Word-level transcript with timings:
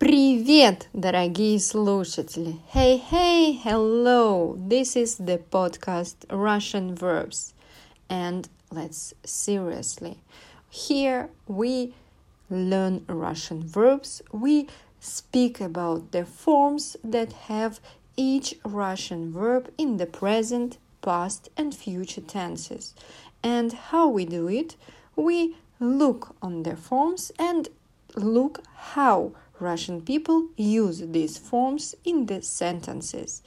Привет, 0.00 0.88
дорогие 0.92 1.58
слушатели! 1.58 2.60
Hey, 2.72 3.00
hey, 3.10 3.58
hello! 3.64 4.56
This 4.58 4.94
is 4.94 5.16
the 5.16 5.38
podcast 5.38 6.16
Russian 6.28 6.94
Verbs. 6.94 7.54
And 8.08 8.48
let's 8.70 9.14
seriously. 9.24 10.18
Here 10.68 11.30
we 11.48 11.94
learn 12.50 13.04
Russian 13.08 13.66
verbs. 13.66 14.22
We 14.32 14.68
speak 15.00 15.60
about 15.60 16.12
the 16.12 16.24
forms 16.24 16.96
that 17.02 17.32
have 17.48 17.80
each 18.16 18.54
Russian 18.64 19.32
verb 19.32 19.70
in 19.78 19.96
the 19.96 20.06
present, 20.06 20.78
past, 21.02 21.48
and 21.56 21.74
future 21.74 22.20
tenses. 22.20 22.94
And 23.42 23.72
how 23.72 24.08
we 24.08 24.24
do 24.24 24.48
it? 24.48 24.76
We 25.16 25.56
look 25.80 26.34
on 26.42 26.62
the 26.62 26.76
forms 26.76 27.32
and 27.38 27.68
look 28.14 28.62
how 28.74 29.32
Russian 29.60 30.02
people 30.02 30.48
use 30.56 31.00
these 31.00 31.38
forms 31.38 31.94
in 32.04 32.26
the 32.26 32.42
sentences. 32.42 33.42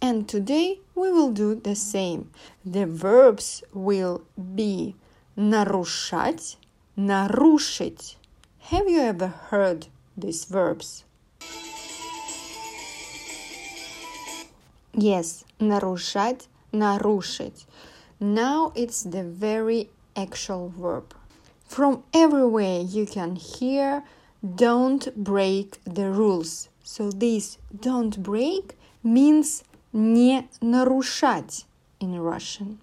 And 0.00 0.28
today 0.28 0.80
we 0.94 1.12
will 1.12 1.30
do 1.30 1.54
the 1.54 1.76
same. 1.76 2.30
The 2.64 2.86
verbs 2.86 3.62
will 3.72 4.22
be 4.56 4.96
нарушать, 5.36 6.56
нарушить. 6.96 8.16
Have 8.70 8.88
you 8.88 9.00
ever 9.00 9.28
heard 9.28 9.86
these 10.16 10.44
verbs? 10.44 11.04
Yes, 14.94 15.44
нарушать, 15.60 16.48
нарушить. 16.72 17.64
Now 18.20 18.72
it's 18.74 19.02
the 19.02 19.24
very 19.24 19.88
actual 20.16 20.68
verb. 20.76 21.14
From 21.66 22.02
everywhere 22.12 22.80
you 22.80 23.06
can 23.06 23.36
hear 23.36 24.04
don't 24.46 25.14
break 25.16 25.78
the 25.84 26.10
rules. 26.10 26.68
So 26.82 27.10
this 27.10 27.58
don't 27.80 28.22
break 28.22 28.76
means 29.02 29.64
не 29.92 30.48
нарушать 30.60 31.64
in 32.00 32.18
Russian. 32.18 32.78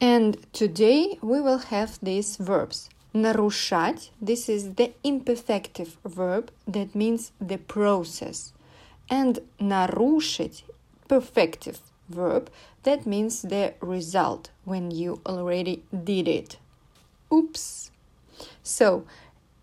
And 0.00 0.36
today 0.52 1.18
we 1.22 1.40
will 1.40 1.58
have 1.58 1.98
these 2.02 2.36
verbs. 2.36 2.88
Нарушать, 3.14 4.10
this 4.20 4.48
is 4.48 4.74
the 4.74 4.92
imperfective 5.02 5.96
verb 6.04 6.50
that 6.66 6.94
means 6.94 7.32
the 7.40 7.58
process. 7.58 8.52
And 9.10 9.40
нарушить, 9.60 10.62
perfective 11.08 11.78
verb 12.08 12.50
that 12.84 13.06
means 13.06 13.42
the 13.42 13.74
result 13.80 14.50
when 14.64 14.90
you 14.90 15.20
already 15.26 15.82
did 15.92 16.28
it. 16.28 16.56
Oops. 17.32 17.90
So, 18.62 19.04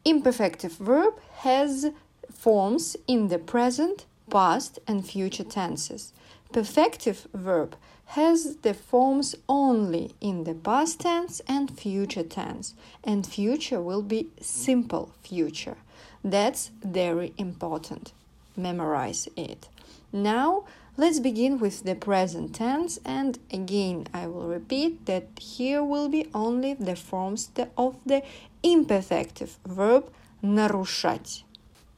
imperfective 0.04 0.76
verb 0.78 1.14
has 1.38 1.90
forms 2.32 2.96
in 3.06 3.28
the 3.28 3.38
present, 3.38 4.06
past, 4.30 4.78
and 4.86 5.06
future 5.06 5.44
tenses. 5.44 6.12
Perfective 6.52 7.26
verb 7.32 7.76
has 8.06 8.56
the 8.62 8.74
forms 8.74 9.36
only 9.48 10.14
in 10.20 10.44
the 10.44 10.54
past 10.54 11.00
tense 11.00 11.40
and 11.46 11.78
future 11.78 12.24
tense, 12.24 12.74
and 13.04 13.26
future 13.26 13.80
will 13.80 14.02
be 14.02 14.28
simple 14.40 15.12
future. 15.22 15.76
That's 16.24 16.70
very 16.82 17.32
important. 17.38 18.12
Memorize 18.56 19.28
it. 19.36 19.68
Now, 20.12 20.64
let's 21.00 21.18
begin 21.18 21.58
with 21.58 21.82
the 21.84 21.94
present 21.94 22.54
tense, 22.54 23.00
and 23.06 23.38
again, 23.50 24.06
I 24.12 24.26
will 24.26 24.46
repeat 24.46 25.06
that 25.06 25.24
here 25.38 25.82
will 25.82 26.10
be 26.10 26.28
only 26.34 26.74
the 26.74 26.94
forms 26.94 27.48
of 27.78 27.96
the 28.04 28.22
imperfective 28.62 29.56
verb 29.64 30.12
нарушать. 30.42 31.44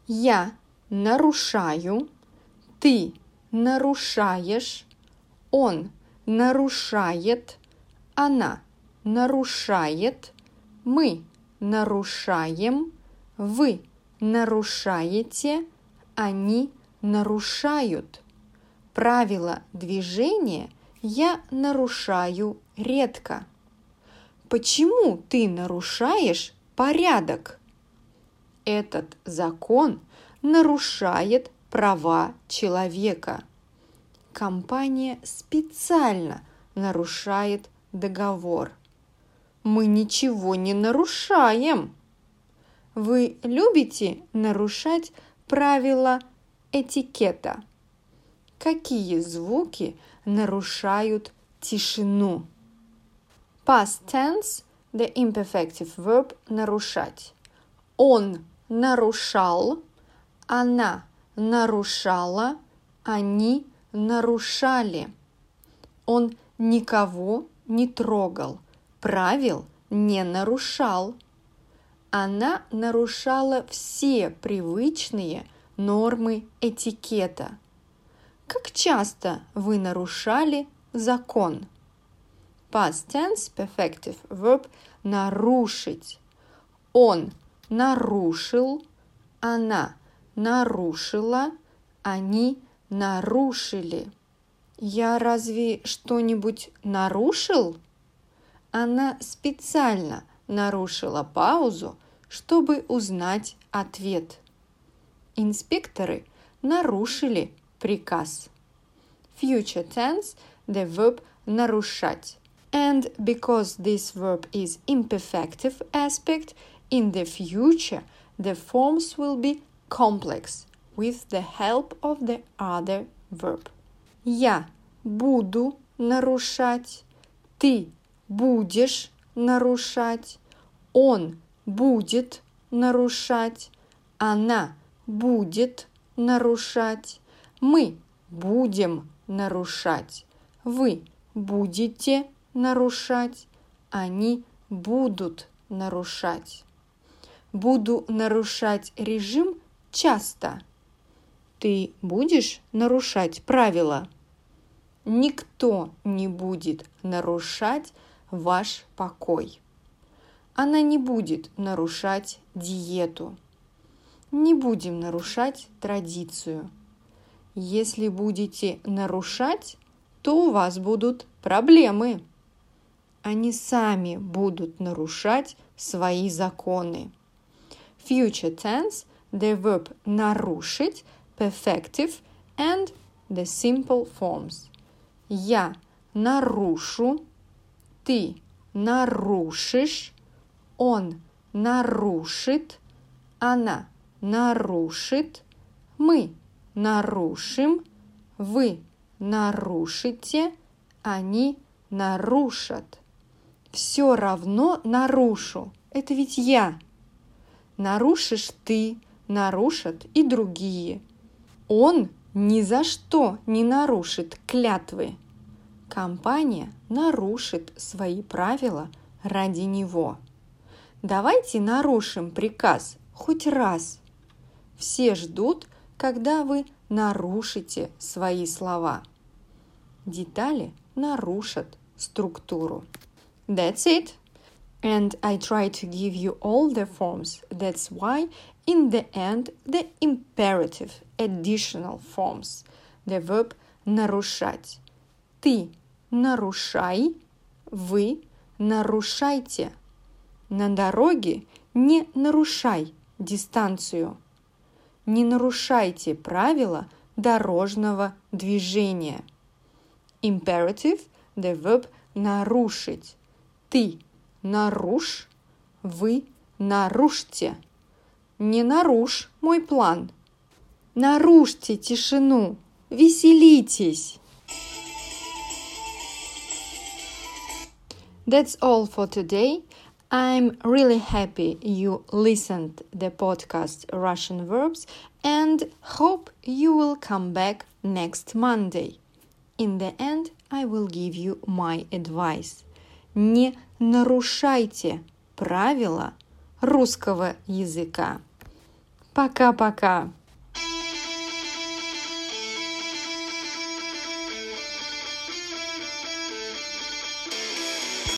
Я 0.06 0.53
нарушаю, 0.89 2.08
ты 2.79 3.14
нарушаешь, 3.51 4.85
он 5.51 5.91
нарушает, 6.24 7.58
она 8.14 8.62
нарушает, 9.02 10.33
мы 10.85 11.24
нарушаем, 11.58 12.92
вы 13.36 13.80
нарушаете, 14.20 15.64
они 16.14 16.70
нарушают. 17.01 18.22
Правила 18.95 19.63
движения 19.73 20.69
я 21.01 21.41
нарушаю 21.51 22.58
редко. 22.77 23.47
Почему 24.51 25.17
ты 25.30 25.48
нарушаешь 25.48 26.53
порядок? 26.77 27.58
Этот 28.67 29.17
закон 29.25 30.01
нарушает 30.42 31.51
права 31.70 32.35
человека. 32.48 33.45
Компания 34.35 35.19
специально 35.23 36.42
нарушает 36.74 37.70
договор. 37.92 38.73
Мы 39.63 39.86
ничего 39.86 40.55
не 40.55 40.74
нарушаем. 40.74 41.95
Вы 42.95 43.39
любите 43.42 44.19
нарушать 44.35 45.13
правила 45.47 46.20
этикета? 46.73 47.63
Какие 48.62 49.18
звуки 49.18 49.96
нарушают 50.24 51.33
тишину? 51.61 52.46
Past 53.67 54.06
tense– 54.06 54.62
the 54.92 55.12
imperfective 55.17 55.90
verb 55.96 56.36
нарушать. 56.48 57.34
Он 57.96 58.45
нарушал, 58.68 59.83
она 60.46 61.05
нарушала, 61.34 62.56
они 63.02 63.67
нарушали. 63.90 65.12
Он 66.06 66.36
никого 66.56 67.48
не 67.67 67.89
трогал, 67.89 68.61
правил 69.00 69.64
не 69.90 70.23
нарушал. 70.23 71.17
Она 72.12 72.62
нарушала 72.70 73.67
все 73.68 74.30
привычные 74.30 75.48
нормы 75.77 76.46
этикета. 76.61 77.58
Как 78.52 78.70
часто 78.73 79.40
вы 79.55 79.79
нарушали 79.79 80.68
закон? 80.92 81.67
Past 82.70 83.08
tense 83.08 83.51
perfective 83.57 84.18
verb 84.29 84.68
нарушить. 85.02 86.20
Он 86.92 87.33
нарушил, 87.70 88.85
она 89.41 89.96
нарушила, 90.35 91.52
они 92.02 92.62
нарушили. 92.91 94.12
Я 94.77 95.18
разве 95.18 95.80
что-нибудь 95.85 96.73
нарушил? 96.85 97.79
Она 98.70 99.17
специально 99.20 100.24
нарушила 100.46 101.23
паузу, 101.23 101.96
чтобы 102.29 102.85
узнать 102.89 103.57
ответ. 103.70 104.41
Инспекторы 105.36 106.27
нарушили 106.61 107.55
приказ. 107.82 108.50
Future 109.39 109.83
tense – 109.83 110.67
the 110.67 110.86
verb 110.86 111.22
нарушать. 111.45 112.38
And 112.72 113.10
because 113.23 113.78
this 113.78 114.11
verb 114.11 114.45
is 114.52 114.80
imperfective 114.88 115.82
aspect, 115.94 116.54
in 116.89 117.11
the 117.11 117.26
future 117.26 118.04
the 118.38 118.55
forms 118.55 119.17
will 119.17 119.36
be 119.36 119.61
complex 119.89 120.66
with 120.95 121.30
the 121.30 121.42
help 121.42 121.98
of 122.02 122.26
the 122.26 122.42
other 122.60 123.05
verb. 123.32 123.70
Я 124.23 124.67
буду 125.04 125.78
нарушать, 125.98 127.04
ты 127.58 127.88
будешь 128.28 129.10
нарушать, 129.36 130.38
он 130.94 131.40
будет 131.66 132.42
нарушать, 132.72 133.72
она 134.18 134.75
будет 135.06 135.88
нарушать, 136.16 137.19
мы 137.62 137.97
будем 138.29 139.09
нарушать, 139.29 140.26
вы 140.64 141.05
будете 141.32 142.26
нарушать, 142.55 143.47
они 143.91 144.43
будут 144.69 145.49
нарушать. 145.69 146.64
Буду 147.53 148.05
нарушать 148.09 148.93
режим 148.97 149.55
часто. 149.93 150.61
Ты 151.61 151.93
будешь 152.03 152.61
нарушать 152.73 153.44
правила? 153.44 154.08
Никто 155.05 155.91
не 156.03 156.26
будет 156.26 156.85
нарушать 157.05 157.93
ваш 158.32 158.85
покой. 158.97 159.61
Она 160.55 160.81
не 160.81 160.99
будет 160.99 161.56
нарушать 161.56 162.41
диету. 162.56 163.37
Не 164.32 164.53
будем 164.53 164.99
нарушать 164.99 165.69
традицию. 165.81 166.69
Если 167.55 168.09
будете 168.09 168.81
нарушать, 168.85 169.77
то 170.23 170.47
у 170.47 170.51
вас 170.53 170.79
будут 170.79 171.27
проблемы. 171.43 172.23
Они 173.23 173.53
сами 173.53 174.17
будут 174.17 174.81
нарушать 174.81 175.57
свои 175.77 176.31
законы. 176.31 177.11
Future 178.09 178.57
tense 178.57 179.05
the 179.33 179.57
verb 179.61 179.95
нарушить, 180.05 181.05
perfective 181.39 182.21
and 182.57 182.93
the 183.29 183.45
simple 183.45 184.09
forms. 184.19 184.69
Я 185.29 185.75
нарушу, 186.15 187.25
ты 188.05 188.37
нарушишь, 188.75 190.13
он 190.77 191.21
нарушит, 191.53 192.79
она 193.39 193.89
нарушит, 194.21 195.43
мы 195.99 196.35
нарушим, 196.75 197.85
вы 198.39 198.81
нарушите, 199.19 200.53
они 201.03 201.59
нарушат. 201.91 202.99
Все 203.71 204.17
равно 204.17 204.81
нарушу. 204.85 205.73
Это 205.91 206.15
ведь 206.15 206.39
я. 206.39 206.79
Нарушишь 207.77 208.51
ты, 208.65 208.99
нарушат 209.29 210.07
и 210.15 210.23
другие. 210.23 211.01
Он 211.69 212.11
ни 212.35 212.63
за 212.63 212.85
что 212.85 213.39
не 213.47 213.65
нарушит 213.65 214.39
клятвы. 214.47 215.17
Компания 215.89 216.73
нарушит 216.89 217.73
свои 217.77 218.23
правила 218.23 218.89
ради 219.23 219.61
него. 219.61 220.19
Давайте 221.03 221.61
нарушим 221.61 222.31
приказ 222.31 222.97
хоть 223.13 223.47
раз. 223.47 223.99
Все 224.77 225.15
ждут, 225.15 225.67
когда 225.97 226.44
вы 226.44 226.67
нарушите 226.89 227.91
свои 227.99 228.47
слова. 228.47 229.03
Детали 230.06 230.73
нарушат 230.94 231.79
структуру. 231.97 232.85
That's 233.49 233.87
it. 233.87 234.15
And 234.83 235.17
I 235.23 235.39
try 235.39 235.69
to 235.69 235.87
give 235.87 236.15
you 236.15 236.37
all 236.41 236.69
the 236.69 236.87
forms. 236.87 237.43
That's 237.50 237.91
why 237.91 238.29
in 238.67 238.91
the 238.91 239.06
end 239.15 239.50
the 239.65 239.87
imperative 240.00 241.03
additional 241.19 241.99
forms. 241.99 242.65
The 243.06 243.21
verb 243.21 243.55
нарушать. 243.85 244.79
Ты 245.41 245.71
нарушай, 246.11 247.17
вы 247.71 248.23
нарушайте. 248.59 249.73
На 250.49 250.69
дороге 250.69 251.44
не 251.75 252.09
нарушай 252.15 252.93
дистанцию. 253.19 254.17
Не 255.07 255.25
нарушайте 255.25 256.15
правила 256.15 256.89
дорожного 257.17 258.15
движения. 258.31 259.23
Imperative– 260.23 261.01
the 261.37 261.61
verb 261.61 261.89
нарушить. 262.15 263.17
Ты 263.69 263.99
нарушь, 264.43 265.29
вы 265.83 266.25
нарушьте. 266.59 267.57
Не 268.39 268.63
нарушь 268.63 269.31
мой 269.41 269.61
план. 269.61 270.11
Нарушьте 270.95 271.77
тишину, 271.77 272.57
веселитесь. 272.91 274.19
That's 278.27 278.57
all 278.61 278.87
for 278.87 279.09
today. 279.09 279.65
I'm 280.12 280.58
really 280.64 281.00
happy 281.00 281.58
you 281.62 282.06
listened 282.14 282.81
the 282.92 283.12
podcast 283.12 283.86
Russian 283.92 284.48
verbs 284.48 284.88
and 285.24 285.69
hope 285.81 286.30
you 286.44 286.75
will 286.75 286.96
come 286.96 287.34
back 287.34 287.66
next 287.84 288.34
Monday. 288.34 289.00
In 289.58 289.80
the 289.80 289.94
end, 290.00 290.31
I 290.50 290.64
will 290.66 290.88
give 290.88 291.14
you 291.16 291.40
my 291.46 291.86
advice. 291.92 292.64
Не 293.16 293.58
нарушайте 293.80 295.04
правила 295.36 296.14
русского 296.62 297.36
языка. 297.48 298.22
Пока-пока. 299.14 300.10